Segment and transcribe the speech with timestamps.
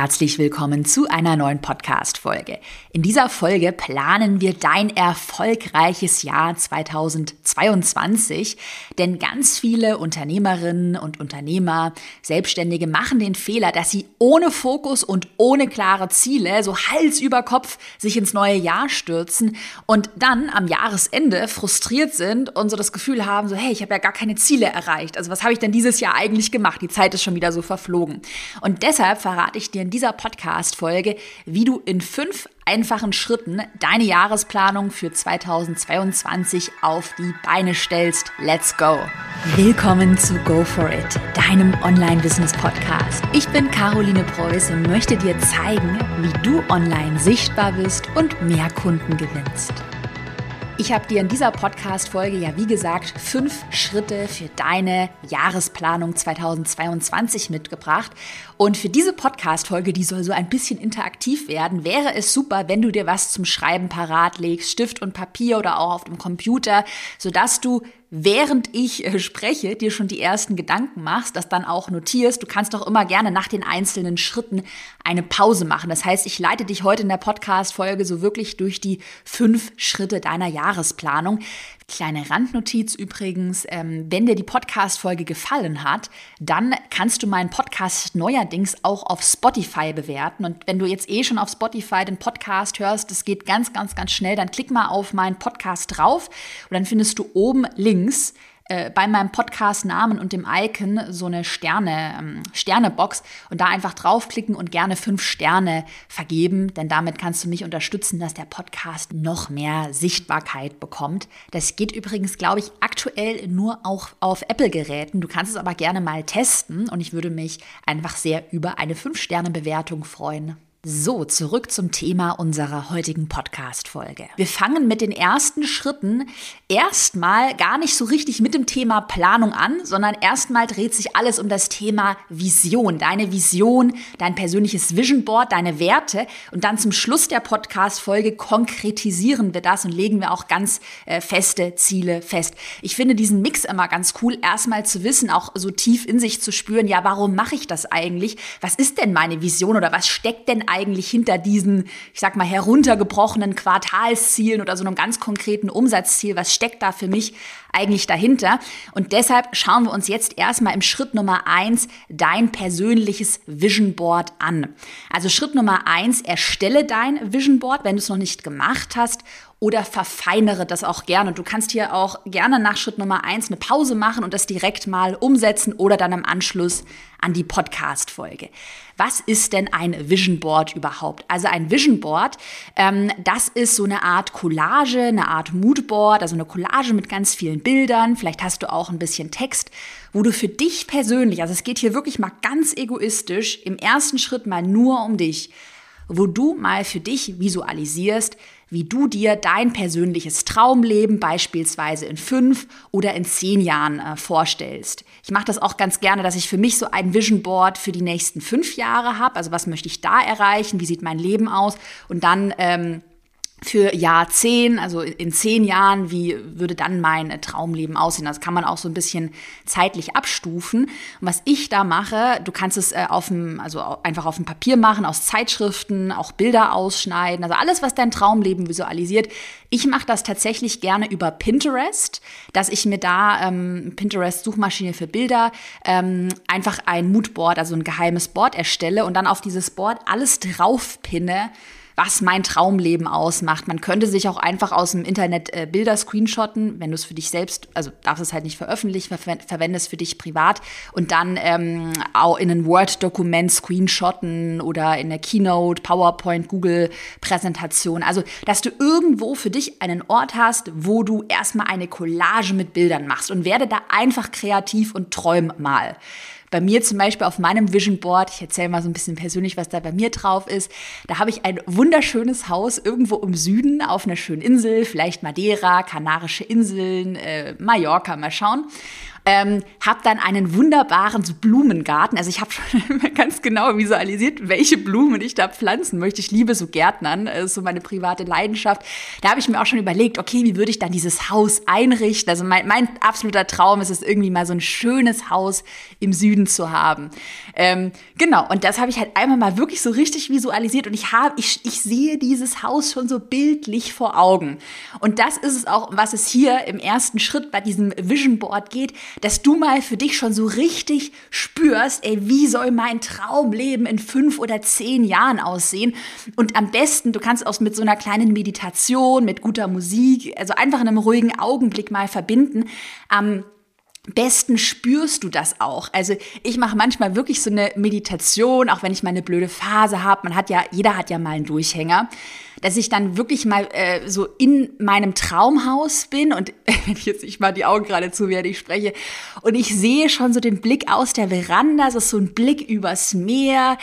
[0.00, 2.58] herzlich willkommen zu einer neuen Podcast-Folge.
[2.90, 8.56] In dieser Folge planen wir dein erfolgreiches Jahr 2022,
[8.96, 11.92] denn ganz viele Unternehmerinnen und Unternehmer,
[12.22, 17.42] Selbstständige machen den Fehler, dass sie ohne Fokus und ohne klare Ziele so Hals über
[17.42, 22.92] Kopf sich ins neue Jahr stürzen und dann am Jahresende frustriert sind und so das
[22.92, 25.18] Gefühl haben, so hey, ich habe ja gar keine Ziele erreicht.
[25.18, 26.80] Also was habe ich denn dieses Jahr eigentlich gemacht?
[26.80, 28.22] Die Zeit ist schon wieder so verflogen.
[28.62, 34.90] Und deshalb verrate ich dir dieser Podcast-Folge, wie du in fünf einfachen Schritten deine Jahresplanung
[34.90, 38.32] für 2022 auf die Beine stellst.
[38.38, 38.98] Let's go!
[39.56, 43.24] Willkommen zu Go For It, deinem Online-Business-Podcast.
[43.32, 48.70] Ich bin Caroline Preuß und möchte dir zeigen, wie du online sichtbar bist und mehr
[48.70, 49.72] Kunden gewinnst.
[50.80, 57.50] Ich habe dir in dieser Podcast-Folge ja, wie gesagt, fünf Schritte für deine Jahresplanung 2022
[57.50, 58.12] mitgebracht.
[58.56, 62.80] Und für diese Podcast-Folge, die soll so ein bisschen interaktiv werden, wäre es super, wenn
[62.80, 66.86] du dir was zum Schreiben parat legst, Stift und Papier oder auch auf dem Computer,
[67.18, 71.90] sodass du während ich äh, spreche, dir schon die ersten Gedanken machst, das dann auch
[71.90, 72.42] notierst.
[72.42, 74.64] Du kannst doch immer gerne nach den einzelnen Schritten
[75.04, 75.88] eine Pause machen.
[75.88, 80.20] Das heißt, ich leite dich heute in der Podcast-Folge so wirklich durch die fünf Schritte
[80.20, 81.38] deiner Jahresplanung.
[81.90, 88.14] Kleine Randnotiz übrigens, ähm, wenn dir die Podcast-Folge gefallen hat, dann kannst du meinen Podcast
[88.14, 90.44] neuerdings auch auf Spotify bewerten.
[90.44, 93.96] Und wenn du jetzt eh schon auf Spotify den Podcast hörst, das geht ganz, ganz,
[93.96, 98.34] ganz schnell, dann klick mal auf meinen Podcast drauf und dann findest du oben links
[98.70, 103.94] äh, bei meinem Podcast-Namen und dem Icon so eine Sterne, ähm, Sterne-Box und da einfach
[103.94, 109.12] draufklicken und gerne fünf Sterne vergeben, denn damit kannst du mich unterstützen, dass der Podcast
[109.12, 111.26] noch mehr Sichtbarkeit bekommt.
[111.50, 115.20] Das geht übrigens, glaube ich, aktuell nur auch auf Apple-Geräten.
[115.20, 118.94] Du kannst es aber gerne mal testen und ich würde mich einfach sehr über eine
[118.94, 120.56] fünf Sterne Bewertung freuen.
[120.82, 124.30] So, zurück zum Thema unserer heutigen Podcast-Folge.
[124.36, 126.26] Wir fangen mit den ersten Schritten
[126.68, 131.38] erstmal gar nicht so richtig mit dem Thema Planung an, sondern erstmal dreht sich alles
[131.38, 132.98] um das Thema Vision.
[132.98, 136.26] Deine Vision, dein persönliches Vision Board, deine Werte.
[136.50, 141.20] Und dann zum Schluss der Podcast-Folge konkretisieren wir das und legen wir auch ganz äh,
[141.20, 142.54] feste Ziele fest.
[142.80, 146.40] Ich finde diesen Mix immer ganz cool, erstmal zu wissen, auch so tief in sich
[146.40, 148.38] zu spüren, ja, warum mache ich das eigentlich?
[148.62, 152.46] Was ist denn meine Vision oder was steckt denn eigentlich hinter diesen, ich sag mal,
[152.46, 156.36] heruntergebrochenen Quartalszielen oder so einem ganz konkreten Umsatzziel?
[156.36, 157.34] Was steckt da für mich
[157.72, 158.58] eigentlich dahinter?
[158.92, 164.32] Und deshalb schauen wir uns jetzt erstmal im Schritt Nummer eins dein persönliches Vision Board
[164.38, 164.74] an.
[165.10, 169.22] Also Schritt Nummer eins, erstelle dein Vision Board, wenn du es noch nicht gemacht hast
[169.60, 171.30] oder verfeinere das auch gerne.
[171.30, 174.46] Und du kannst hier auch gerne nach Schritt Nummer eins eine Pause machen und das
[174.46, 176.84] direkt mal umsetzen oder dann im Anschluss
[177.20, 178.48] an die Podcast-Folge.
[178.96, 181.26] Was ist denn ein Vision Board überhaupt?
[181.28, 182.38] Also ein Vision Board,
[182.76, 187.34] ähm, das ist so eine Art Collage, eine Art Moodboard, also eine Collage mit ganz
[187.34, 188.16] vielen Bildern.
[188.16, 189.70] Vielleicht hast du auch ein bisschen Text,
[190.12, 194.18] wo du für dich persönlich, also es geht hier wirklich mal ganz egoistisch, im ersten
[194.18, 195.50] Schritt mal nur um dich,
[196.08, 198.36] wo du mal für dich visualisierst,
[198.70, 205.04] wie du dir dein persönliches Traumleben beispielsweise in fünf oder in zehn Jahren äh, vorstellst.
[205.24, 207.92] Ich mache das auch ganz gerne, dass ich für mich so ein Vision Board für
[207.92, 209.36] die nächsten fünf Jahre habe.
[209.36, 210.80] Also was möchte ich da erreichen?
[210.80, 211.74] Wie sieht mein Leben aus?
[212.08, 213.02] Und dann ähm,
[213.62, 218.24] für Jahr zehn, also in zehn Jahren, wie würde dann mein Traumleben aussehen?
[218.24, 219.32] Das kann man auch so ein bisschen
[219.66, 220.84] zeitlich abstufen.
[220.84, 220.90] Und
[221.20, 224.76] was ich da mache, du kannst es äh, auf dem, also einfach auf dem Papier
[224.76, 229.28] machen, aus Zeitschriften, auch Bilder ausschneiden, also alles, was dein Traumleben visualisiert.
[229.68, 232.22] Ich mache das tatsächlich gerne über Pinterest,
[232.52, 235.52] dass ich mir da ähm, Pinterest Suchmaschine für Bilder
[235.84, 240.40] ähm, einfach ein Moodboard, also ein geheimes Board erstelle und dann auf dieses Board alles
[240.40, 241.50] draufpinne
[242.02, 243.68] was mein Traumleben ausmacht.
[243.68, 247.12] Man könnte sich auch einfach aus dem Internet äh, Bilder screenshotten, wenn du es für
[247.12, 250.62] dich selbst, also darfst es halt nicht veröffentlichen, ver verwende es für dich privat
[250.92, 258.02] und dann ähm, auch in ein Word-Dokument screenshotten oder in der Keynote, PowerPoint, Google-Präsentation.
[258.02, 262.72] Also, dass du irgendwo für dich einen Ort hast, wo du erstmal eine Collage mit
[262.72, 265.98] Bildern machst und werde da einfach kreativ und träum mal.
[266.50, 269.56] Bei mir zum Beispiel auf meinem Vision Board, ich erzähle mal so ein bisschen persönlich,
[269.56, 270.70] was da bei mir drauf ist,
[271.06, 275.84] da habe ich ein wunderschönes Haus irgendwo im Süden auf einer schönen Insel, vielleicht Madeira,
[275.84, 278.64] Kanarische Inseln, äh, Mallorca, mal schauen.
[279.32, 282.18] Ähm, habe dann einen wunderbaren Blumengarten.
[282.18, 286.20] Also ich habe schon ganz genau visualisiert, welche Blumen ich da pflanzen möchte.
[286.20, 288.82] Ich liebe so Gärtnern, das ist so meine private Leidenschaft.
[289.22, 292.28] Da habe ich mir auch schon überlegt, okay, wie würde ich dann dieses Haus einrichten?
[292.28, 295.62] Also mein, mein absoluter Traum ist es irgendwie mal so ein schönes Haus
[296.00, 297.10] im Süden zu haben.
[297.54, 301.12] Ähm, genau, und das habe ich halt einmal mal wirklich so richtig visualisiert und ich
[301.12, 304.58] habe, ich, ich sehe dieses Haus schon so bildlich vor Augen.
[304.98, 308.70] Und das ist es auch, was es hier im ersten Schritt bei diesem Vision Board
[308.70, 313.86] geht, dass du mal für dich schon so richtig spürst, ey, wie soll mein Traumleben
[313.86, 315.94] in fünf oder zehn Jahren aussehen?
[316.36, 320.54] Und am besten, du kannst auch mit so einer kleinen Meditation, mit guter Musik, also
[320.54, 322.64] einfach in einem ruhigen Augenblick mal verbinden.
[323.08, 323.44] Am
[324.14, 325.88] besten spürst du das auch.
[325.92, 330.02] Also ich mache manchmal wirklich so eine Meditation, auch wenn ich mal eine blöde Phase
[330.02, 330.22] habe.
[330.24, 332.08] Man hat ja, jeder hat ja mal einen Durchhänger
[332.60, 336.52] dass ich dann wirklich mal äh, so in meinem Traumhaus bin und
[336.86, 338.92] wenn ich jetzt nicht mal die Augen gerade zu, während ich spreche,
[339.42, 342.68] und ich sehe schon so den Blick aus der Veranda, es ist so ein Blick
[342.68, 343.78] übers Meer,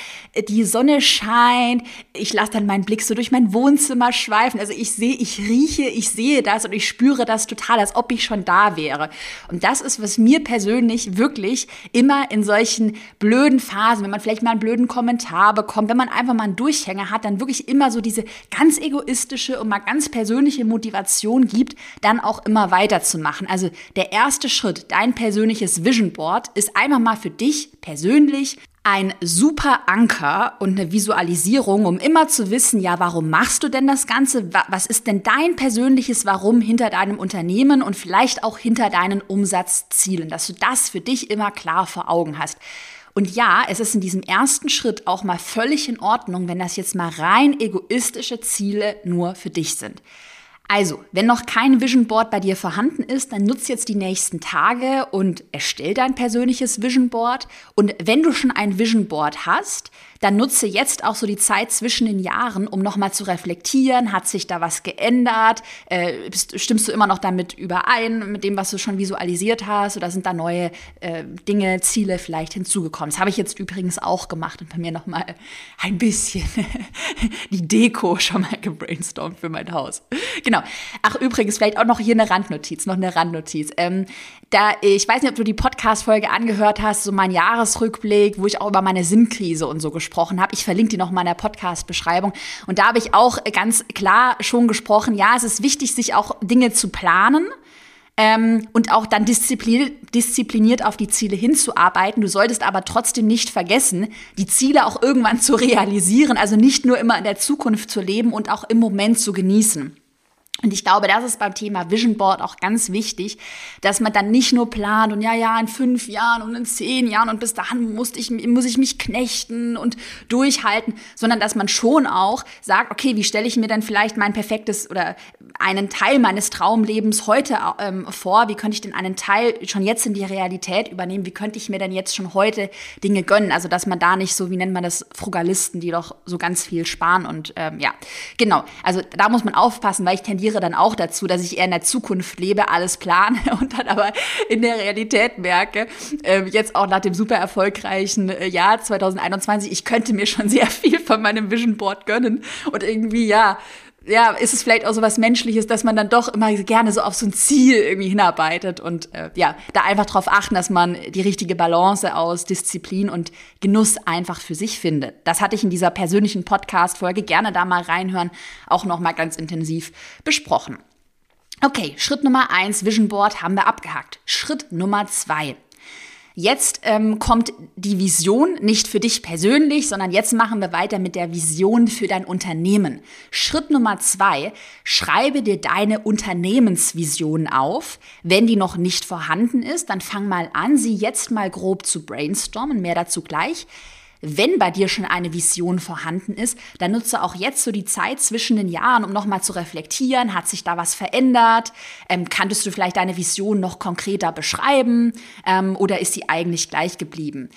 [0.48, 1.84] die Sonne scheint,
[2.14, 5.84] ich lasse dann meinen Blick so durch mein Wohnzimmer schweifen, also ich sehe, ich rieche,
[5.84, 9.10] ich sehe das und ich spüre das total, als ob ich schon da wäre.
[9.52, 14.44] Und das ist, was mir persönlich wirklich immer in solchen blöden Phasen, wenn man vielleicht
[14.44, 17.92] mal einen blöden Kommentar bekommt, wenn man einfach mal einen Durchhänger hat, dann wirklich immer
[17.92, 18.24] so diese
[18.56, 23.48] ganz ganz egoistische und mal ganz persönliche Motivation gibt, dann auch immer weiterzumachen.
[23.48, 29.14] Also der erste Schritt, dein persönliches Vision Board, ist einmal mal für dich persönlich ein
[29.22, 34.06] super Anker und eine Visualisierung, um immer zu wissen, ja, warum machst du denn das
[34.06, 34.50] Ganze?
[34.68, 40.28] Was ist denn dein persönliches Warum hinter deinem Unternehmen und vielleicht auch hinter deinen Umsatzzielen,
[40.28, 42.58] dass du das für dich immer klar vor Augen hast.
[43.18, 46.76] Und ja, es ist in diesem ersten Schritt auch mal völlig in Ordnung, wenn das
[46.76, 50.04] jetzt mal rein egoistische Ziele nur für dich sind.
[50.68, 54.40] Also, wenn noch kein Vision Board bei dir vorhanden ist, dann nutz jetzt die nächsten
[54.40, 57.48] Tage und erstell dein persönliches Vision Board.
[57.74, 61.72] Und wenn du schon ein Vision Board hast, dann nutze jetzt auch so die Zeit
[61.72, 66.92] zwischen den Jahren, um nochmal zu reflektieren, hat sich da was geändert, äh, stimmst du
[66.92, 70.72] immer noch damit überein, mit dem, was du schon visualisiert hast, oder sind da neue
[71.00, 73.12] äh, Dinge, Ziele vielleicht hinzugekommen.
[73.12, 75.26] Das habe ich jetzt übrigens auch gemacht und bei mir nochmal
[75.82, 76.48] ein bisschen
[77.52, 80.02] die Deko schon mal gebrainstormt für mein Haus.
[80.44, 80.62] Genau.
[81.02, 83.72] Ach, übrigens, vielleicht auch noch hier eine Randnotiz, noch eine Randnotiz.
[83.78, 84.06] Ähm,
[84.50, 88.62] da, ich weiß nicht, ob du die Podcast-Folge angehört hast, so mein Jahresrückblick, wo ich
[88.62, 90.07] auch über meine Sinnkrise und so gesprochen
[90.40, 90.54] habe.
[90.54, 92.34] Ich verlinke die noch mal in der Podcast-Beschreibung.
[92.66, 96.36] Und da habe ich auch ganz klar schon gesprochen, ja, es ist wichtig, sich auch
[96.42, 97.48] Dinge zu planen.
[98.20, 102.22] Ähm, und auch dann diszipliniert, diszipliniert auf die Ziele hinzuarbeiten.
[102.22, 104.08] Du solltest aber trotzdem nicht vergessen,
[104.40, 108.34] die Ziele auch irgendwann zu realisieren, also nicht nur immer in der Zukunft zu leben
[108.34, 109.96] und auch im Moment zu genießen.
[110.64, 113.38] Und ich glaube, das ist beim Thema Vision Board auch ganz wichtig,
[113.82, 117.08] dass man dann nicht nur plant und ja, ja, in fünf Jahren und in zehn
[117.08, 119.98] Jahren und bis dahin muss ich, muss ich mich knechten und
[120.30, 124.34] durchhalten, sondern dass man schon auch sagt, okay, wie stelle ich mir denn vielleicht mein
[124.34, 125.16] perfektes oder
[125.60, 128.48] einen Teil meines Traumlebens heute ähm, vor?
[128.48, 131.26] Wie könnte ich denn einen Teil schon jetzt in die Realität übernehmen?
[131.26, 132.72] Wie könnte ich mir denn jetzt schon heute
[133.04, 133.52] Dinge gönnen?
[133.52, 136.66] Also, dass man da nicht so, wie nennt man das, Frugalisten, die doch so ganz
[136.66, 137.94] viel sparen und ähm, ja,
[138.38, 138.64] genau.
[138.84, 141.66] Also da muss man aufpassen, weil ich tendiere tendiere dann auch dazu, dass ich eher
[141.66, 144.14] in der Zukunft lebe, alles plane und dann aber
[144.50, 145.88] in der Realität merke,
[146.24, 150.68] äh, jetzt auch nach dem super erfolgreichen äh, Jahr 2021, ich könnte mir schon sehr
[150.68, 152.44] viel von meinem Vision Board gönnen.
[152.72, 153.58] Und irgendwie, ja,
[154.08, 157.02] ja, ist es vielleicht auch so was Menschliches, dass man dann doch immer gerne so
[157.02, 160.98] auf so ein Ziel irgendwie hinarbeitet und äh, ja, da einfach drauf achten, dass man
[161.10, 165.16] die richtige Balance aus Disziplin und Genuss einfach für sich findet.
[165.26, 168.32] Das hatte ich in dieser persönlichen Podcast-Folge gerne da mal reinhören,
[168.68, 169.92] auch nochmal ganz intensiv
[170.24, 170.78] besprochen.
[171.64, 174.20] Okay, Schritt Nummer eins, Vision Board haben wir abgehakt.
[174.26, 175.56] Schritt Nummer zwei.
[176.40, 181.16] Jetzt ähm, kommt die Vision nicht für dich persönlich, sondern jetzt machen wir weiter mit
[181.16, 183.00] der Vision für dein Unternehmen.
[183.32, 184.54] Schritt Nummer zwei,
[184.84, 187.98] schreibe dir deine Unternehmensvision auf.
[188.22, 192.06] Wenn die noch nicht vorhanden ist, dann fang mal an, sie jetzt mal grob zu
[192.06, 192.84] brainstormen.
[192.84, 193.66] Mehr dazu gleich.
[194.22, 198.20] Wenn bei dir schon eine Vision vorhanden ist, dann nutze auch jetzt so die Zeit
[198.20, 200.34] zwischen den Jahren, um nochmal zu reflektieren.
[200.34, 201.74] Hat sich da was verändert?
[202.10, 205.14] Ähm, kanntest du vielleicht deine Vision noch konkreter beschreiben?
[205.46, 207.50] Ähm, oder ist sie eigentlich gleich geblieben?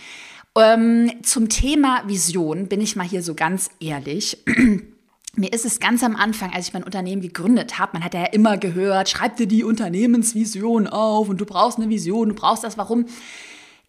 [0.56, 4.38] Ähm, zum Thema Vision bin ich mal hier so ganz ehrlich.
[5.36, 8.24] Mir ist es ganz am Anfang, als ich mein Unternehmen gegründet habe, man hat ja
[8.24, 12.76] immer gehört, schreib dir die Unternehmensvision auf und du brauchst eine Vision, du brauchst das
[12.76, 13.06] Warum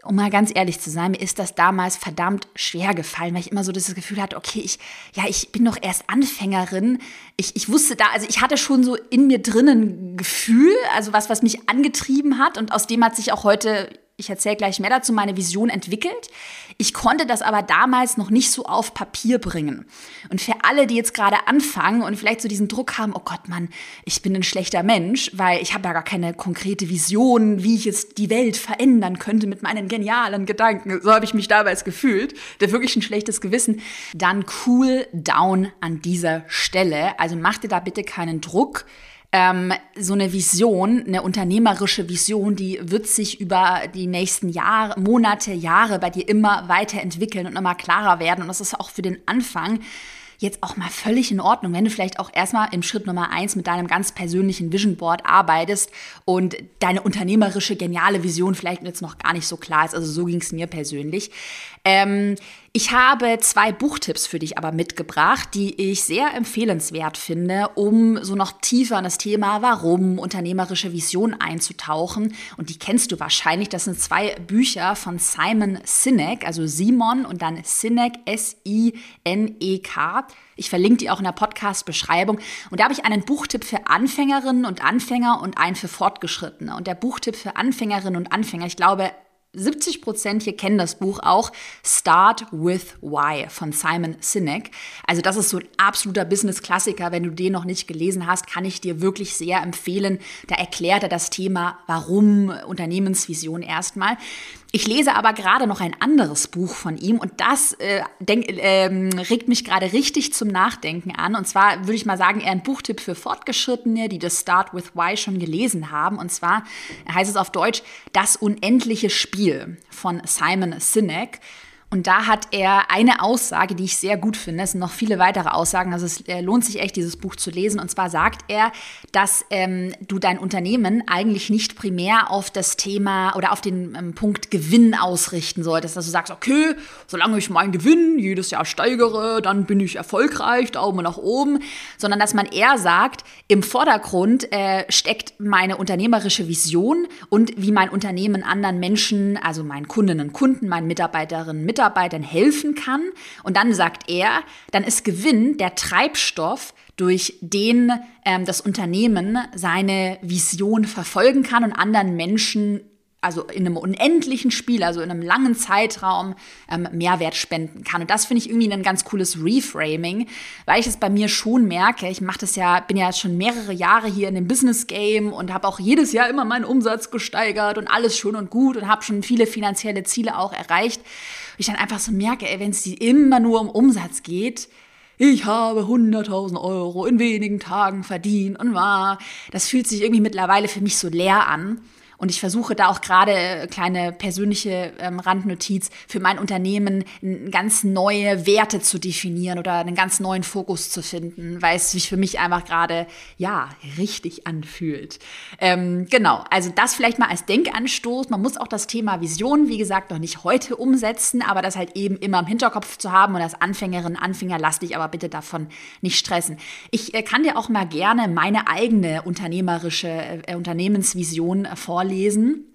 [0.04, 3.52] um mal ganz ehrlich zu sein, mir ist das damals verdammt schwer gefallen, weil ich
[3.52, 4.80] immer so das Gefühl hatte, okay, ich,
[5.14, 7.00] ja, ich bin doch erst Anfängerin.
[7.38, 11.30] Ich, ich wusste da, also ich hatte schon so in mir drinnen Gefühl, also was,
[11.30, 14.90] was mich angetrieben hat und aus dem hat sich auch heute ich erzähle gleich mehr
[14.90, 16.30] dazu, meine Vision entwickelt.
[16.78, 19.86] Ich konnte das aber damals noch nicht so auf Papier bringen.
[20.30, 23.48] Und für alle, die jetzt gerade anfangen und vielleicht so diesen Druck haben, oh Gott,
[23.48, 23.70] Mann,
[24.06, 27.86] ich bin ein schlechter Mensch, weil ich habe ja gar keine konkrete Vision, wie ich
[27.86, 31.02] jetzt die Welt verändern könnte mit meinen genialen Gedanken.
[31.02, 32.36] So habe ich mich damals gefühlt.
[32.60, 33.82] Der wirklich ein schlechtes Gewissen.
[34.14, 37.20] Dann cool down an dieser Stelle.
[37.20, 38.86] Also mach dir da bitte keinen Druck
[39.32, 45.54] ähm, so eine Vision, eine unternehmerische Vision, die wird sich über die nächsten Jahre, Monate,
[45.54, 48.42] Jahre bei dir immer weiterentwickeln und immer klarer werden.
[48.42, 49.80] Und das ist auch für den Anfang
[50.42, 53.56] jetzt auch mal völlig in Ordnung, wenn du vielleicht auch erstmal im Schritt Nummer eins
[53.56, 55.92] mit deinem ganz persönlichen Vision Board arbeitest
[56.26, 59.94] und deine unternehmerische, geniale Vision vielleicht jetzt noch gar nicht so klar ist.
[59.94, 61.30] Also so ging es mir persönlich.
[61.84, 62.36] Ähm,
[62.74, 68.36] ich habe zwei Buchtipps für dich aber mitgebracht, die ich sehr empfehlenswert finde, um so
[68.36, 72.34] noch tiefer in das Thema Warum, unternehmerische Vision einzutauchen.
[72.56, 73.68] Und die kennst du wahrscheinlich.
[73.68, 78.98] Das sind zwei Bücher von Simon Sinek, also Simon und dann Sinek, S-I-N-E-K.
[80.56, 82.40] Ich verlinke die auch in der Podcast-Beschreibung.
[82.70, 86.74] Und da habe ich einen Buchtipp für Anfängerinnen und Anfänger und einen für Fortgeschrittene.
[86.76, 89.12] Und der Buchtipp für Anfängerinnen und Anfänger, ich glaube,
[89.54, 91.52] 70 Prozent hier kennen das Buch auch
[91.86, 94.72] Start with Why von Simon Sinek.
[95.06, 97.12] Also das ist so ein absoluter Business-Klassiker.
[97.12, 100.20] Wenn du den noch nicht gelesen hast, kann ich dir wirklich sehr empfehlen.
[100.48, 104.16] Da erklärt er das Thema Warum Unternehmensvision erstmal.
[104.74, 108.86] Ich lese aber gerade noch ein anderes Buch von ihm und das äh, denk, äh,
[108.86, 111.36] regt mich gerade richtig zum Nachdenken an.
[111.36, 114.96] Und zwar würde ich mal sagen, eher ein Buchtipp für Fortgeschrittene, die das Start with
[114.96, 116.18] Why schon gelesen haben.
[116.18, 116.64] Und zwar
[117.14, 121.42] heißt es auf Deutsch Das unendliche Spiel von Simon Sinek.
[121.94, 124.64] Und da hat er eine Aussage, die ich sehr gut finde.
[124.64, 125.92] Es sind noch viele weitere Aussagen.
[125.92, 127.82] Also es äh, lohnt sich echt, dieses Buch zu lesen.
[127.82, 128.72] Und zwar sagt er,
[129.12, 134.16] dass ähm, du dein Unternehmen eigentlich nicht primär auf das Thema oder auf den ähm,
[134.16, 135.98] Punkt Gewinn ausrichten solltest.
[135.98, 136.76] Dass du sagst, okay,
[137.08, 141.60] solange ich meinen Gewinn jedes Jahr steigere, dann bin ich erfolgreich, Daumen nach oben.
[141.98, 147.90] Sondern dass man eher sagt, im Vordergrund äh, steckt meine unternehmerische Vision und wie mein
[147.90, 153.02] Unternehmen anderen Menschen, also meinen Kundinnen und Kunden, meinen Mitarbeiterinnen, Mitarbeitern, Mitarbeitern helfen kann.
[153.44, 157.92] Und dann sagt er, dann ist Gewinn der Treibstoff, durch den
[158.26, 162.82] ähm, das Unternehmen seine Vision verfolgen kann und anderen Menschen
[163.22, 166.36] also in einem unendlichen Spiel, also in einem langen Zeitraum
[166.70, 168.02] ähm, Mehrwert spenden kann.
[168.02, 170.28] Und das finde ich irgendwie ein ganz cooles Reframing,
[170.66, 172.08] weil ich es bei mir schon merke.
[172.08, 175.54] Ich mache das ja, bin ja schon mehrere Jahre hier in dem Business Game und
[175.54, 179.04] habe auch jedes Jahr immer meinen Umsatz gesteigert und alles schön und gut und habe
[179.04, 181.02] schon viele finanzielle Ziele auch erreicht.
[181.58, 184.70] Ich dann einfach so merke, ey, wenn es immer nur um Umsatz geht,
[185.18, 189.20] ich habe 100.000 Euro in wenigen Tagen verdient und war,
[189.52, 191.82] das fühlt sich irgendwie mittlerweile für mich so leer an.
[192.22, 197.04] Und ich versuche da auch gerade äh, kleine persönliche ähm, Randnotiz für mein Unternehmen
[197.50, 202.08] ganz neue Werte zu definieren oder einen ganz neuen Fokus zu finden, weil es sich
[202.08, 205.18] für mich einfach gerade ja richtig anfühlt.
[205.58, 208.30] Ähm, genau, also das vielleicht mal als Denkanstoß.
[208.30, 211.96] Man muss auch das Thema Vision, wie gesagt, noch nicht heute umsetzen, aber das halt
[211.96, 215.70] eben immer im Hinterkopf zu haben und als Anfängerin, Anfänger lass dich aber bitte davon
[216.02, 216.58] nicht stressen.
[216.92, 222.66] Ich äh, kann dir auch mal gerne meine eigene unternehmerische äh, Unternehmensvision äh, vorlesen vorlesen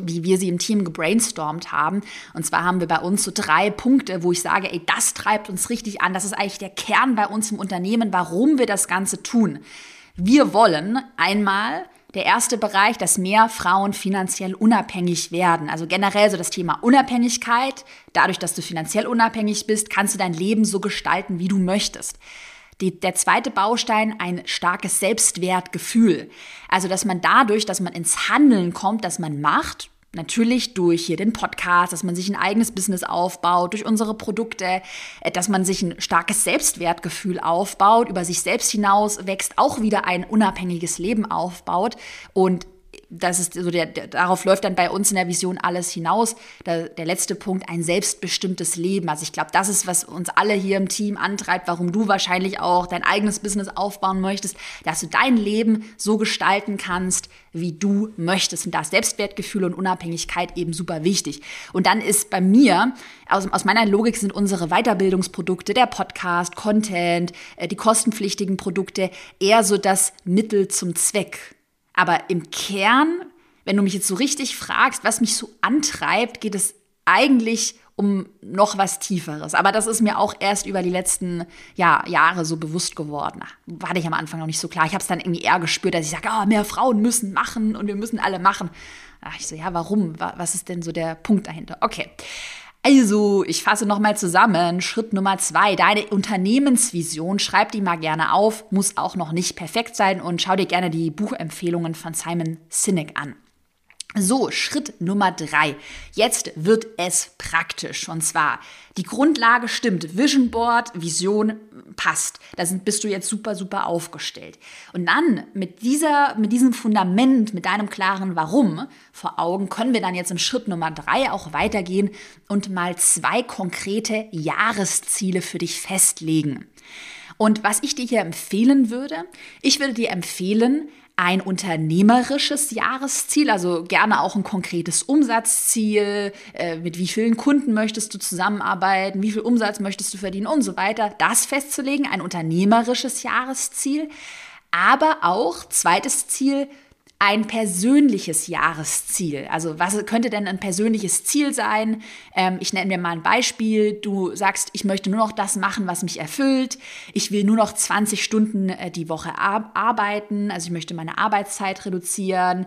[0.00, 2.02] wie wir sie im Team gebrainstormt haben.
[2.32, 5.48] Und zwar haben wir bei uns so drei Punkte, wo ich sage, ey, das treibt
[5.50, 6.14] uns richtig an.
[6.14, 9.58] Das ist eigentlich der Kern bei uns im Unternehmen, warum wir das Ganze tun.
[10.14, 15.68] Wir wollen einmal der erste Bereich, dass mehr Frauen finanziell unabhängig werden.
[15.68, 17.84] Also generell so das Thema Unabhängigkeit.
[18.12, 22.20] Dadurch, dass du finanziell unabhängig bist, kannst du dein Leben so gestalten, wie du möchtest.
[22.80, 26.30] Die, der zweite Baustein, ein starkes Selbstwertgefühl.
[26.68, 31.18] Also, dass man dadurch, dass man ins Handeln kommt, dass man macht, Natürlich durch hier
[31.18, 34.80] den Podcast, dass man sich ein eigenes Business aufbaut, durch unsere Produkte,
[35.20, 40.06] äh, dass man sich ein starkes Selbstwertgefühl aufbaut, über sich selbst hinaus wächst, auch wieder
[40.06, 41.96] ein unabhängiges Leben aufbaut
[42.32, 42.66] und
[43.10, 46.36] das ist so der, der, darauf läuft dann bei uns in der Vision alles hinaus.
[46.66, 49.08] Der, der letzte Punkt, ein selbstbestimmtes Leben.
[49.08, 52.60] Also ich glaube, das ist, was uns alle hier im Team antreibt, warum du wahrscheinlich
[52.60, 58.10] auch dein eigenes Business aufbauen möchtest, dass du dein Leben so gestalten kannst, wie du
[58.18, 58.66] möchtest.
[58.66, 61.40] Und da ist Selbstwertgefühl und Unabhängigkeit eben super wichtig.
[61.72, 62.92] Und dann ist bei mir,
[63.26, 69.10] aus, aus meiner Logik sind unsere Weiterbildungsprodukte, der Podcast, Content, äh, die kostenpflichtigen Produkte
[69.40, 71.57] eher so das Mittel zum Zweck.
[71.98, 73.26] Aber im Kern
[73.68, 76.74] wenn du mich jetzt so richtig fragst, was mich so antreibt, geht es
[77.04, 79.52] eigentlich um noch was Tieferes.
[79.52, 83.42] Aber das ist mir auch erst über die letzten ja, Jahre so bewusst geworden.
[83.66, 84.86] War ich am Anfang noch nicht so klar.
[84.86, 87.76] Ich habe es dann irgendwie eher gespürt, dass ich sage, oh, mehr Frauen müssen machen
[87.76, 88.70] und wir müssen alle machen.
[89.20, 90.18] Da ich so, ja, warum?
[90.18, 91.76] Was ist denn so der Punkt dahinter?
[91.82, 92.08] Okay.
[92.88, 94.80] Also, ich fasse nochmal zusammen.
[94.80, 97.38] Schritt Nummer zwei, deine Unternehmensvision.
[97.38, 100.88] Schreib die mal gerne auf, muss auch noch nicht perfekt sein und schau dir gerne
[100.88, 103.34] die Buchempfehlungen von Simon Sinek an.
[104.16, 105.76] So, Schritt Nummer drei.
[106.14, 108.08] Jetzt wird es praktisch.
[108.08, 108.58] Und zwar,
[108.96, 110.16] die Grundlage stimmt.
[110.16, 111.60] Vision Board, Vision
[111.96, 112.40] passt.
[112.56, 114.58] Da sind, bist du jetzt super, super aufgestellt.
[114.92, 120.00] Und dann mit dieser, mit diesem Fundament, mit deinem klaren Warum vor Augen, können wir
[120.00, 122.10] dann jetzt im Schritt Nummer drei auch weitergehen
[122.48, 126.66] und mal zwei konkrete Jahresziele für dich festlegen.
[127.36, 129.24] Und was ich dir hier empfehlen würde,
[129.62, 130.88] ich würde dir empfehlen,
[131.18, 138.14] ein unternehmerisches Jahresziel, also gerne auch ein konkretes Umsatzziel, äh, mit wie vielen Kunden möchtest
[138.14, 143.24] du zusammenarbeiten, wie viel Umsatz möchtest du verdienen und so weiter, das festzulegen, ein unternehmerisches
[143.24, 144.08] Jahresziel,
[144.70, 146.68] aber auch zweites Ziel,
[147.20, 149.48] ein persönliches Jahresziel.
[149.50, 152.02] Also was könnte denn ein persönliches Ziel sein?
[152.32, 153.94] Ähm, ich nenne mir mal ein Beispiel.
[153.94, 156.78] Du sagst, ich möchte nur noch das machen, was mich erfüllt.
[157.12, 160.52] Ich will nur noch 20 Stunden äh, die Woche ar arbeiten.
[160.52, 162.66] Also ich möchte meine Arbeitszeit reduzieren.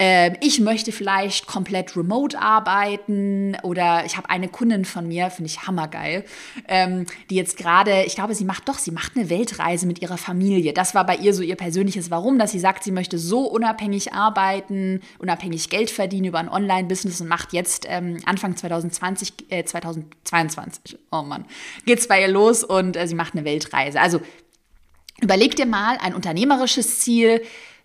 [0.00, 3.56] Ähm, ich möchte vielleicht komplett remote arbeiten.
[3.62, 6.24] Oder ich habe eine Kundin von mir, finde ich hammergeil,
[6.66, 10.18] ähm, die jetzt gerade, ich glaube, sie macht doch, sie macht eine Weltreise mit ihrer
[10.18, 10.72] Familie.
[10.72, 13.91] Das war bei ihr so ihr persönliches Warum, dass sie sagt, sie möchte so unabhängig
[13.92, 19.64] unabhängig arbeiten, unabhängig Geld verdienen über ein Online-Business und macht jetzt ähm, Anfang 2020, äh,
[19.64, 21.44] 2022, oh Mann,
[21.84, 24.00] geht's bei ihr los und äh, sie macht eine Weltreise.
[24.00, 24.20] Also
[25.20, 27.42] überleg dir mal ein unternehmerisches Ziel,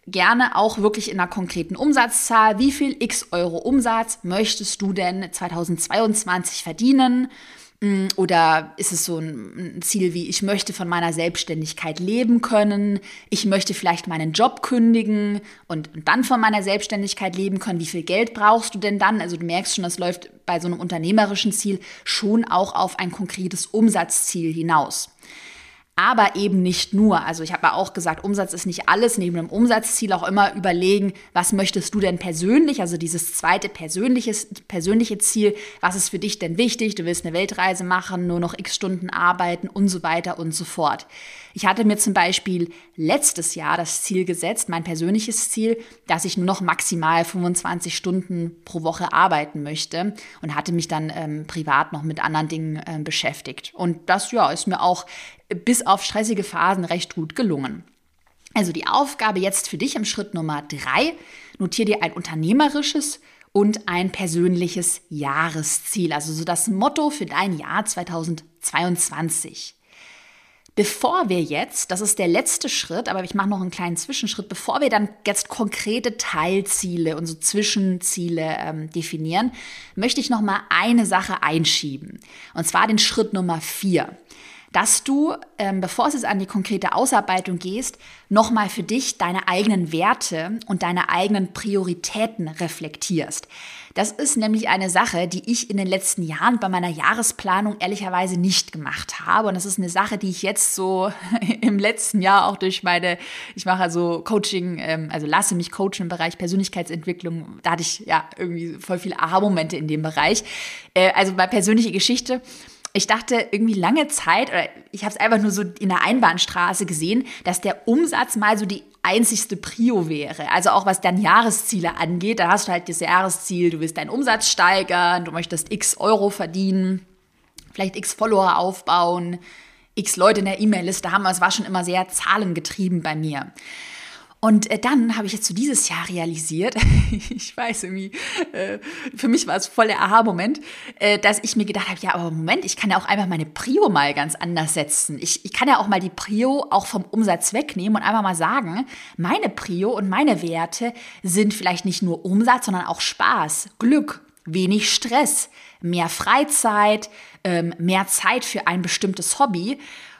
[0.07, 2.57] gerne auch wirklich in einer konkreten Umsatzzahl.
[2.57, 7.29] Wie viel x Euro Umsatz möchtest du denn 2022 verdienen?
[7.79, 12.99] Mm, oder ist es so ein Ziel wie, ich möchte von meiner Selbstständigkeit leben können,
[13.29, 17.79] ich möchte vielleicht meinen Job kündigen und, dann von meiner Selbstständigkeit leben können.
[17.79, 19.21] Wie viel Geld brauchst du denn dann?
[19.21, 23.11] Also du merkst schon, das läuft bei so einem unternehmerischen Ziel schon auch auf ein
[23.11, 25.09] konkretes Umsatzziel hinaus
[25.97, 27.25] aber eben nicht nur.
[27.25, 29.17] Also ich habe ja auch gesagt, Umsatz ist nicht alles.
[29.17, 32.81] Neben dem Umsatzziel auch immer überlegen, was möchtest du denn persönlich?
[32.81, 36.93] Also dieses zweite persönliches, persönliche Ziel, was ist für dich denn wichtig?
[36.93, 40.65] Du willst eine Weltreise machen, nur noch x Stunden arbeiten und so weiter und so
[40.65, 41.07] fort.
[41.55, 46.37] Ich hatte mir zum Beispiel letztes Jahr das Ziel gesetzt, mein persönliches Ziel, dass ich
[46.37, 51.93] nur noch maximal 25 Stunden pro Woche arbeiten möchte und hatte mich dann ähm, privat
[51.93, 53.71] noch mit anderen Dingen äh, beschäftigt.
[53.73, 55.07] Und das ja ist mir auch
[55.49, 57.83] bis auf stressige Phasen recht gut gelungen.
[58.53, 61.13] Also die Aufgabe jetzt für dich im Schritt Nummer drei,
[61.59, 63.19] notier dir ein unternehmerisches
[63.51, 69.75] und ein persönliches Jahresziel, also so das Motto für dein Jahr 2022.
[70.75, 74.47] Bevor wir jetzt, das ist der letzte Schritt, aber ich mache noch einen kleinen Zwischenschritt,
[74.47, 79.51] bevor wir dann jetzt konkrete Teilziele und so Zwischenziele ähm, definieren,
[79.95, 82.19] möchte ich noch mal eine Sache einschieben.
[82.53, 84.15] Und zwar den Schritt Nummer vier
[84.71, 87.97] dass du, ähm, bevor es jetzt an die konkrete Ausarbeitung gehst,
[88.29, 93.47] nochmal für dich deine eigenen Werte und deine eigenen Prioritäten reflektierst.
[93.97, 98.39] Das ist nämlich eine Sache, die ich in den letzten Jahren bei meiner Jahresplanung ehrlicherweise
[98.39, 99.47] nicht gemacht habe.
[99.47, 101.11] Und das ist eine Sache, die ich jetzt so
[101.61, 103.17] im letzten Jahr auch durch meine,
[103.55, 107.57] ich mache also Coaching, ähm, also lasse mich coachen im Bereich Persönlichkeitsentwicklung.
[107.63, 110.43] Da hatte ich ja irgendwie voll viele Aha-Momente in dem Bereich.
[110.93, 112.43] Äh, also bei persönliche Geschichte
[112.97, 116.85] ich dachte irgendwie lange Zeit, oder ich habe es einfach nur so in der Einbahnstraße
[116.87, 120.51] gesehen, dass der Umsatz mal so die einzigste Prio wäre.
[120.51, 124.09] Also auch was dann Jahresziele angeht, da hast du halt das Jahresziel, du willst deinen
[124.09, 127.05] Umsatz steigern, du möchtest x Euro verdienen,
[127.71, 129.37] vielleicht x Follower aufbauen,
[129.93, 131.25] x Leute in der E-Mail-Liste haben.
[131.27, 133.51] Es war schon immer sehr zahlengetrieben bei mir.
[134.39, 136.75] Und äh, dann habe ich jetzt so dieses Jahr realisiert,
[137.29, 138.11] ich weiß irgendwie,
[138.51, 138.77] äh,
[139.15, 140.61] für mich war es voll der Aha-Moment,
[140.99, 143.47] äh, dass ich mir gedacht habe, ja, aber Moment, ich kann ja auch einfach meine
[143.47, 145.17] Prio mal ganz anders setzen.
[145.19, 148.35] Ich, ich kann ja auch mal die Prio auch vom Umsatz wegnehmen und einfach mal
[148.35, 148.85] sagen,
[149.17, 154.93] meine Prio und meine Werte sind vielleicht nicht nur Umsatz, sondern auch Spaß, Glück, wenig
[154.93, 155.49] Stress,
[155.81, 157.09] mehr Freizeit,
[157.43, 159.79] ähm, mehr Zeit für ein bestimmtes Hobby.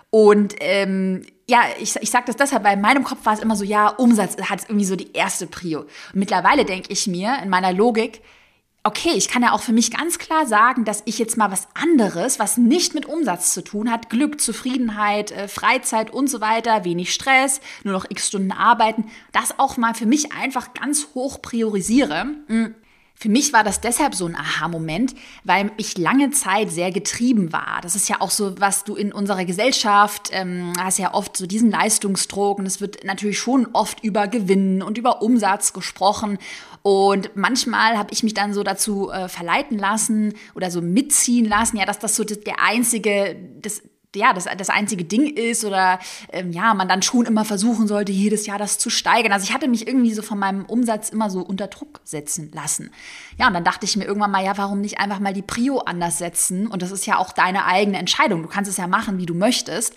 [0.10, 3.56] Und ähm, ja, ich, ich sage das deshalb, weil in meinem Kopf war es immer
[3.56, 5.82] so, ja, Umsatz hat irgendwie so die erste Prio.
[5.82, 8.22] Und mittlerweile denke ich mir in meiner Logik,
[8.84, 11.68] okay, ich kann ja auch für mich ganz klar sagen, dass ich jetzt mal was
[11.74, 16.86] anderes, was nicht mit Umsatz zu tun hat, Glück, Zufriedenheit, äh, Freizeit und so weiter,
[16.86, 21.42] wenig Stress, nur noch x Stunden arbeiten, das auch mal für mich einfach ganz hoch
[21.42, 22.28] priorisiere.
[23.20, 27.80] Für mich war das deshalb so ein Aha-Moment, weil ich lange Zeit sehr getrieben war.
[27.82, 31.48] Das ist ja auch so, was du in unserer Gesellschaft ähm, hast ja oft so
[31.48, 36.38] diesen Leistungsdruck und es wird natürlich schon oft über Gewinn und über Umsatz gesprochen.
[36.84, 41.78] Und manchmal habe ich mich dann so dazu äh, verleiten lassen oder so mitziehen lassen,
[41.78, 43.82] ja, dass das so der einzige, das,
[44.18, 46.00] ja, das, das einzige Ding ist oder
[46.32, 49.32] ähm, ja, man dann schon immer versuchen sollte, jedes Jahr das zu steigern.
[49.32, 52.92] Also ich hatte mich irgendwie so von meinem Umsatz immer so unter Druck setzen lassen.
[53.38, 55.80] Ja, und dann dachte ich mir irgendwann mal, ja, warum nicht einfach mal die Prio
[55.80, 56.68] anders setzen?
[56.68, 58.42] Und das ist ja auch deine eigene Entscheidung.
[58.42, 59.96] Du kannst es ja machen, wie du möchtest.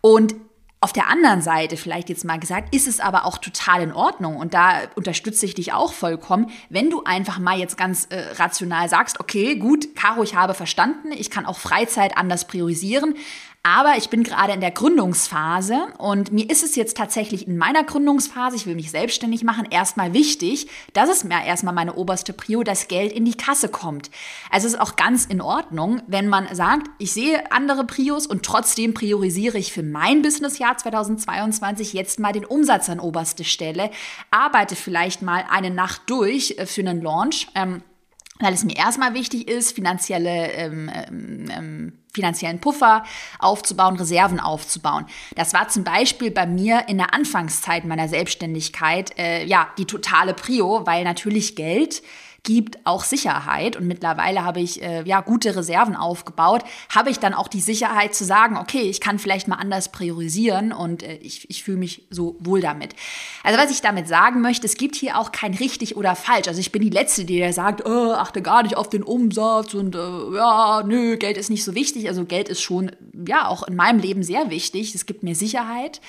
[0.00, 0.34] Und
[0.82, 4.36] auf der anderen Seite, vielleicht jetzt mal gesagt, ist es aber auch total in Ordnung
[4.36, 8.88] und da unterstütze ich dich auch vollkommen, wenn du einfach mal jetzt ganz äh, rational
[8.88, 13.14] sagst, okay, gut, Caro, ich habe verstanden, ich kann auch Freizeit anders priorisieren,
[13.64, 17.84] aber ich bin gerade in der Gründungsphase und mir ist es jetzt tatsächlich in meiner
[17.84, 22.64] Gründungsphase, ich will mich selbstständig machen, erstmal wichtig, dass es mir erstmal meine oberste Prio,
[22.64, 24.10] das Geld in die Kasse kommt.
[24.50, 28.44] Also es ist auch ganz in Ordnung, wenn man sagt, ich sehe andere Prios und
[28.44, 33.92] trotzdem priorisiere ich für mein Businessjahr 2022 jetzt mal den Umsatz an oberste Stelle,
[34.32, 37.46] arbeite vielleicht mal eine Nacht durch äh, für einen Launch.
[37.54, 37.82] Ähm,
[38.42, 43.04] weil es mir erstmal wichtig ist, finanzielle, ähm, ähm, ähm, finanziellen Puffer
[43.38, 45.06] aufzubauen, Reserven aufzubauen.
[45.34, 50.34] Das war zum Beispiel bei mir in der Anfangszeit meiner Selbstständigkeit äh, ja die totale
[50.34, 52.02] Prio, weil natürlich Geld
[52.44, 53.76] gibt auch Sicherheit.
[53.76, 56.64] Und mittlerweile habe ich äh, ja gute Reserven aufgebaut.
[56.94, 60.72] Habe ich dann auch die Sicherheit zu sagen, okay, ich kann vielleicht mal anders priorisieren
[60.72, 62.94] und äh, ich, ich fühle mich so wohl damit.
[63.44, 66.48] Also was ich damit sagen möchte, es gibt hier auch kein richtig oder falsch.
[66.48, 69.94] Also ich bin die Letzte, die sagt, oh, achte gar nicht auf den Umsatz und
[69.94, 72.08] äh, ja, nö, Geld ist nicht so wichtig.
[72.08, 72.90] Also Geld ist schon
[73.26, 74.94] ja auch in meinem Leben sehr wichtig.
[74.94, 76.00] Es gibt mir Sicherheit.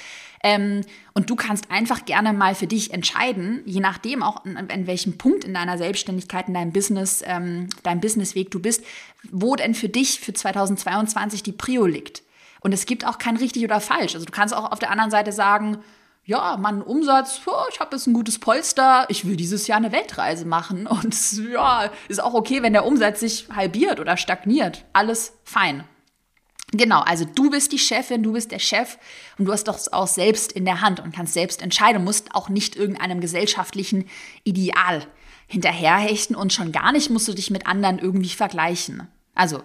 [0.44, 0.82] Ähm,
[1.14, 5.18] und du kannst einfach gerne mal für dich entscheiden, je nachdem auch an, an welchem
[5.18, 8.84] Punkt in deiner Selbstständigkeit, in deinem Business, ähm, deinem Businessweg du bist,
[9.32, 12.24] wo denn für dich für 2022 die Prio liegt.
[12.60, 14.16] Und es gibt auch kein richtig oder falsch.
[14.16, 15.78] Also du kannst auch auf der anderen Seite sagen,
[16.26, 19.92] ja, mein Umsatz, oh, ich habe jetzt ein gutes Polster, ich will dieses Jahr eine
[19.92, 20.88] Weltreise machen.
[20.88, 21.16] Und
[21.52, 24.86] ja, ist auch okay, wenn der Umsatz sich halbiert oder stagniert.
[24.94, 25.84] Alles fein.
[26.76, 28.98] Genau, also du bist die Chefin, du bist der Chef
[29.38, 32.50] und du hast doch auch selbst in der Hand und kannst selbst entscheiden, musst auch
[32.50, 34.10] nicht irgendeinem gesellschaftlichen
[34.44, 35.06] Ideal
[35.46, 39.08] hinterherhechten und schon gar nicht musst du dich mit anderen irgendwie vergleichen.
[39.36, 39.62] Also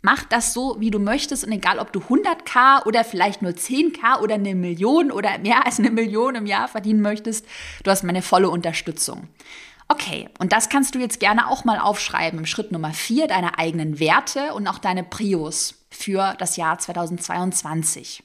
[0.00, 4.20] mach das so, wie du möchtest und egal, ob du 100k oder vielleicht nur 10k
[4.20, 7.46] oder eine Million oder mehr als eine Million im Jahr verdienen möchtest,
[7.82, 9.26] du hast meine volle Unterstützung.
[9.88, 13.58] Okay, und das kannst du jetzt gerne auch mal aufschreiben im Schritt Nummer 4, deine
[13.58, 18.22] eigenen Werte und auch deine Prios für das Jahr 2022.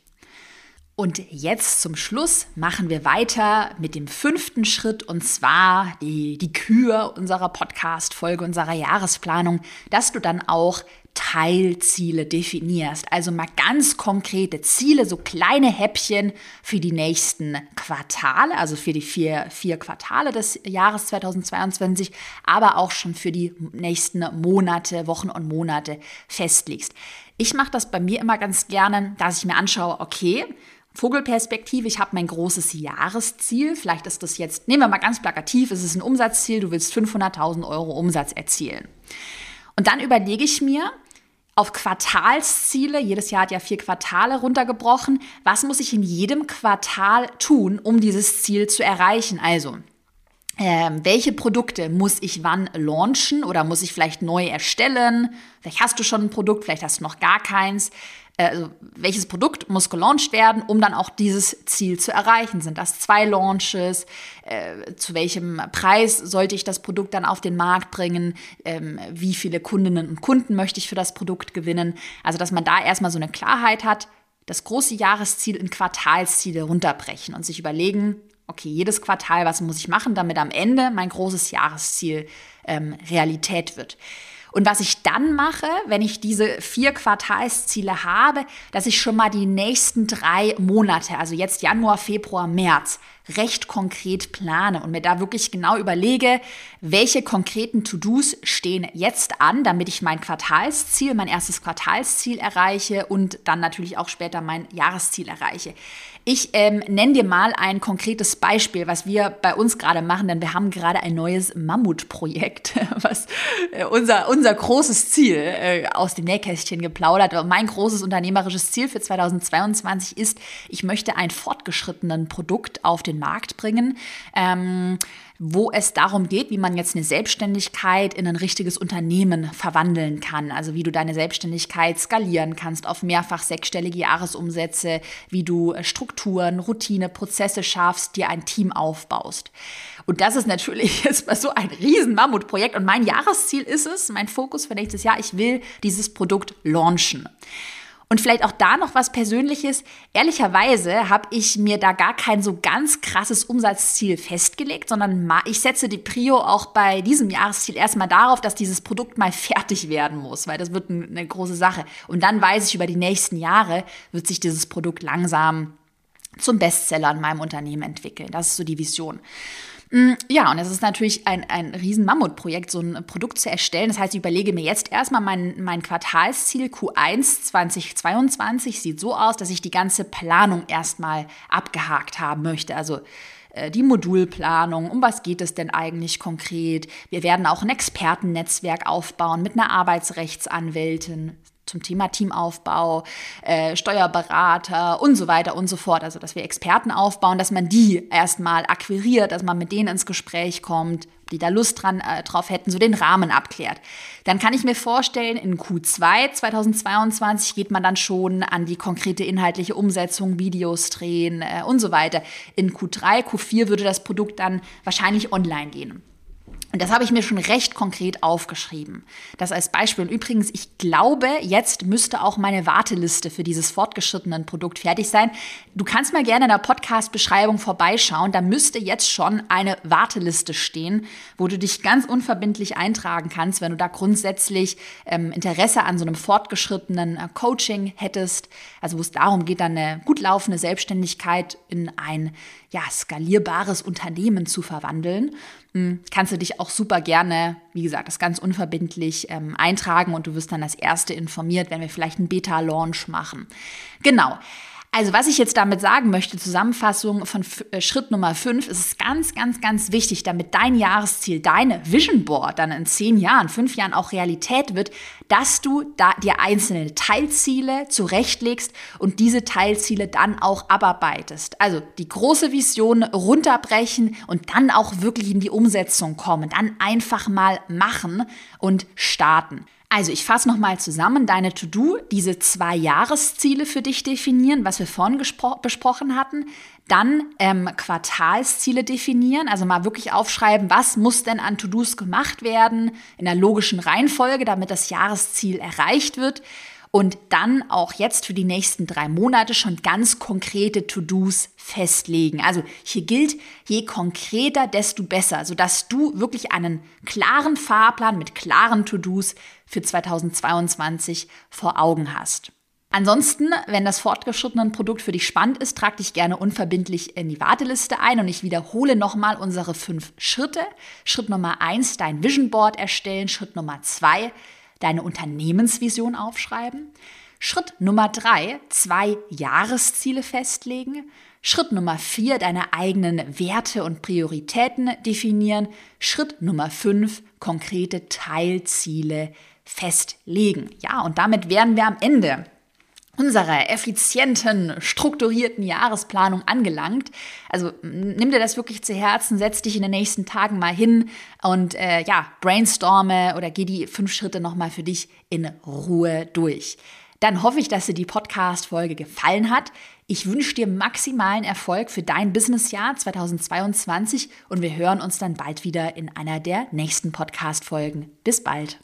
[0.99, 6.51] Und jetzt zum Schluss machen wir weiter mit dem fünften Schritt und zwar die, die
[6.51, 13.11] Kür unserer Podcast-Folge, unserer Jahresplanung, dass du dann auch Teilziele definierst.
[13.11, 19.01] Also mal ganz konkrete Ziele, so kleine Häppchen für die nächsten Quartale, also für die
[19.01, 22.11] vier, vier Quartale des Jahres 2022,
[22.45, 26.93] aber auch schon für die nächsten Monate, Wochen und Monate festlegst.
[27.41, 30.45] Ich mache das bei mir immer ganz gerne, dass ich mir anschaue, okay,
[30.93, 33.77] Vogelperspektive, ich habe mein großes Jahresziel.
[33.77, 36.93] Vielleicht ist das jetzt, nehmen wir mal ganz plakativ, es ist ein Umsatzziel, du willst
[36.93, 38.89] 500.000 Euro Umsatz erzielen.
[39.77, 40.91] Und dann überlege ich mir,
[41.55, 47.27] auf Quartalsziele, jedes Jahr hat ja vier Quartale runtergebrochen, was muss ich in jedem Quartal
[47.39, 49.39] tun, um dieses Ziel zu erreichen?
[49.41, 49.77] Also,
[50.59, 55.33] ähm, welche Produkte muss ich wann launchen oder muss ich vielleicht neu erstellen?
[55.61, 57.91] Vielleicht hast du schon ein Produkt, vielleicht hast du noch gar keins.
[58.35, 62.59] Äh, also, welches Produkt muss gelauncht werden, um dann auch dieses Ziel zu erreichen?
[62.59, 64.05] Sind das zwei Launches?
[64.43, 68.35] Äh, zu welchem Preis sollte ich das Produkt dann auf den Markt bringen?
[68.65, 71.93] Ähm, wie viele Kundinnen und Kunden möchte ich für das Produkt gewinnen?
[72.21, 74.09] Also, dass man da erstmal so eine Klarheit hat,
[74.45, 78.17] das große Jahresziel in Quartalsziele runterbrechen und sich überlegen,
[78.49, 82.27] okay, jedes Quartal, was muss ich machen, damit am Ende mein großes Jahresziel
[82.65, 83.97] ähm, Realität wird.
[84.51, 89.29] Und was ich dann mache, wenn ich diese vier Quartalsziele habe, dass ich schon mal
[89.29, 92.99] die nächsten drei Monate, also jetzt Januar, Februar, März,
[93.37, 96.41] recht konkret plane und mir da wirklich genau überlege,
[96.81, 103.39] welche konkreten To-Dos stehen jetzt an, damit ich mein Quartalsziel, mein erstes Quartalsziel erreiche und
[103.43, 105.73] dann natürlich auch später mein Jahresziel erreiche.
[106.25, 110.41] Ich ähm, nenne dir mal ein konkretes Beispiel, was wir bei uns gerade machen, denn
[110.41, 113.25] wir haben gerade ein neues Mammutprojekt, was
[113.71, 117.33] äh, unser, unser großes Ziel äh, aus dem Nähkästchen geplaudert.
[117.47, 123.57] Mein großes unternehmerisches Ziel für 2022 ist, ich möchte ein fortgeschrittenen Produkt auf den Markt
[123.57, 123.97] bringen.
[124.35, 124.97] Ähm,
[125.41, 130.51] wo es darum geht, wie man jetzt eine Selbstständigkeit in ein richtiges Unternehmen verwandeln kann.
[130.51, 137.07] Also wie du deine Selbstständigkeit skalieren kannst auf mehrfach sechsstellige Jahresumsätze, wie du Strukturen, Routine,
[137.07, 139.51] Prozesse schaffst, dir ein Team aufbaust.
[140.05, 142.75] Und das ist natürlich jetzt mal so ein riesen Mammutprojekt.
[142.75, 147.29] Und mein Jahresziel ist es, mein Fokus für nächstes Jahr, ich will dieses Produkt launchen.
[148.11, 149.83] Und vielleicht auch da noch was Persönliches.
[150.13, 155.87] Ehrlicherweise habe ich mir da gar kein so ganz krasses Umsatzziel festgelegt, sondern ich setze
[155.87, 160.47] die Prio auch bei diesem Jahresziel erstmal darauf, dass dieses Produkt mal fertig werden muss,
[160.47, 161.85] weil das wird eine große Sache.
[162.07, 165.77] Und dann weiß ich, über die nächsten Jahre wird sich dieses Produkt langsam
[166.39, 168.29] zum Bestseller in meinem Unternehmen entwickeln.
[168.31, 169.19] Das ist so die Vision.
[169.91, 173.87] Mm, ja, und es ist natürlich ein, ein riesen Mammutprojekt, so ein Produkt zu erstellen.
[173.87, 179.35] Das heißt, ich überlege mir jetzt erstmal mein, mein Quartalsziel Q1 2022 sieht so aus,
[179.37, 182.75] dass ich die ganze Planung erstmal abgehakt haben möchte.
[182.75, 182.99] Also
[183.49, 186.87] äh, die Modulplanung, um was geht es denn eigentlich konkret?
[187.09, 191.35] Wir werden auch ein Expertennetzwerk aufbauen mit einer Arbeitsrechtsanwältin,
[191.69, 193.03] zum Thema Teamaufbau,
[193.43, 196.03] äh, Steuerberater und so weiter und so fort.
[196.03, 200.05] Also, dass wir Experten aufbauen, dass man die erstmal akquiriert, dass man mit denen ins
[200.05, 203.79] Gespräch kommt, die da Lust dran, äh, drauf hätten, so den Rahmen abklärt.
[204.23, 209.23] Dann kann ich mir vorstellen, in Q2 2022 geht man dann schon an die konkrete
[209.23, 212.23] inhaltliche Umsetzung, Videos drehen äh, und so weiter.
[212.55, 216.03] In Q3, Q4 würde das Produkt dann wahrscheinlich online gehen.
[216.71, 219.03] Und das habe ich mir schon recht konkret aufgeschrieben.
[219.37, 220.03] Das als Beispiel.
[220.05, 225.31] Und übrigens, ich glaube, jetzt müsste auch meine Warteliste für dieses fortgeschrittenen Produkt fertig sein.
[225.73, 228.31] Du kannst mal gerne in der Podcast-Beschreibung vorbeischauen.
[228.31, 233.71] Da müsste jetzt schon eine Warteliste stehen, wo du dich ganz unverbindlich eintragen kannst, wenn
[233.71, 234.77] du da grundsätzlich
[235.07, 238.47] ähm, Interesse an so einem fortgeschrittenen äh, Coaching hättest.
[238.79, 242.35] Also wo es darum geht, dann eine gut laufende Selbstständigkeit in ein
[242.71, 245.31] ja, skalierbares Unternehmen zu verwandeln,
[245.73, 250.27] hm, kannst du dich auch super gerne, wie gesagt, das ganz unverbindlich ähm, eintragen und
[250.27, 253.47] du wirst dann als Erste informiert, wenn wir vielleicht einen Beta-Launch machen.
[254.03, 254.37] Genau.
[254.91, 258.97] Also was ich jetzt damit sagen möchte, Zusammenfassung von äh, Schritt Nummer 5, ist es
[258.97, 263.75] ganz, ganz, ganz wichtig, damit dein Jahresziel, deine Vision Board dann in zehn Jahren, fünf
[263.75, 264.89] Jahren auch Realität wird,
[265.27, 271.61] dass du da dir einzelne Teilziele zurechtlegst und diese Teilziele dann auch abarbeitest.
[271.61, 277.27] Also die große Vision runterbrechen und dann auch wirklich in die Umsetzung kommen, dann einfach
[277.27, 278.25] mal machen
[278.57, 279.65] und starten.
[279.91, 284.85] Also ich fasse nochmal zusammen, deine To-Do, diese zwei Jahresziele für dich definieren, was wir
[284.85, 286.45] vorhin besprochen hatten.
[286.87, 292.91] Dann ähm, Quartalsziele definieren, also mal wirklich aufschreiben, was muss denn an To-Dos gemacht werden
[293.17, 296.43] in der logischen Reihenfolge, damit das Jahresziel erreicht wird
[296.91, 302.41] und dann auch jetzt für die nächsten drei Monate schon ganz konkrete To-Dos festlegen.
[302.41, 303.35] Also hier gilt,
[303.67, 311.27] je konkreter, desto besser, sodass du wirklich einen klaren Fahrplan mit klaren To-Dos für 2022
[311.49, 312.51] vor Augen hast.
[312.91, 317.39] Ansonsten, wenn das fortgeschrittene Produkt für dich spannend ist, trag dich gerne unverbindlich in die
[317.39, 320.61] Warteliste ein und ich wiederhole nochmal unsere fünf Schritte.
[321.05, 323.27] Schritt Nummer eins, dein Vision Board erstellen.
[323.27, 324.31] Schritt Nummer zwei,
[324.79, 326.91] deine Unternehmensvision aufschreiben.
[327.39, 331.09] Schritt Nummer drei, zwei Jahresziele festlegen.
[331.41, 335.69] Schritt Nummer vier, deine eigenen Werte und Prioritäten definieren.
[335.99, 339.31] Schritt Nummer fünf, konkrete Teilziele
[339.63, 340.69] festlegen.
[340.79, 342.45] Ja, und damit wären wir am Ende
[343.19, 347.11] unserer effizienten, strukturierten Jahresplanung angelangt.
[347.49, 351.09] Also nimm dir das wirklich zu Herzen, setz dich in den nächsten Tagen mal hin
[351.43, 356.77] und äh, ja, brainstorme oder geh die fünf Schritte nochmal für dich in Ruhe durch.
[357.19, 359.73] Dann hoffe ich, dass dir die Podcast-Folge gefallen hat.
[360.07, 365.65] Ich wünsche dir maximalen Erfolg für dein Businessjahr 2022 und wir hören uns dann bald
[365.65, 368.09] wieder in einer der nächsten Podcast-Folgen.
[368.23, 368.79] Bis bald.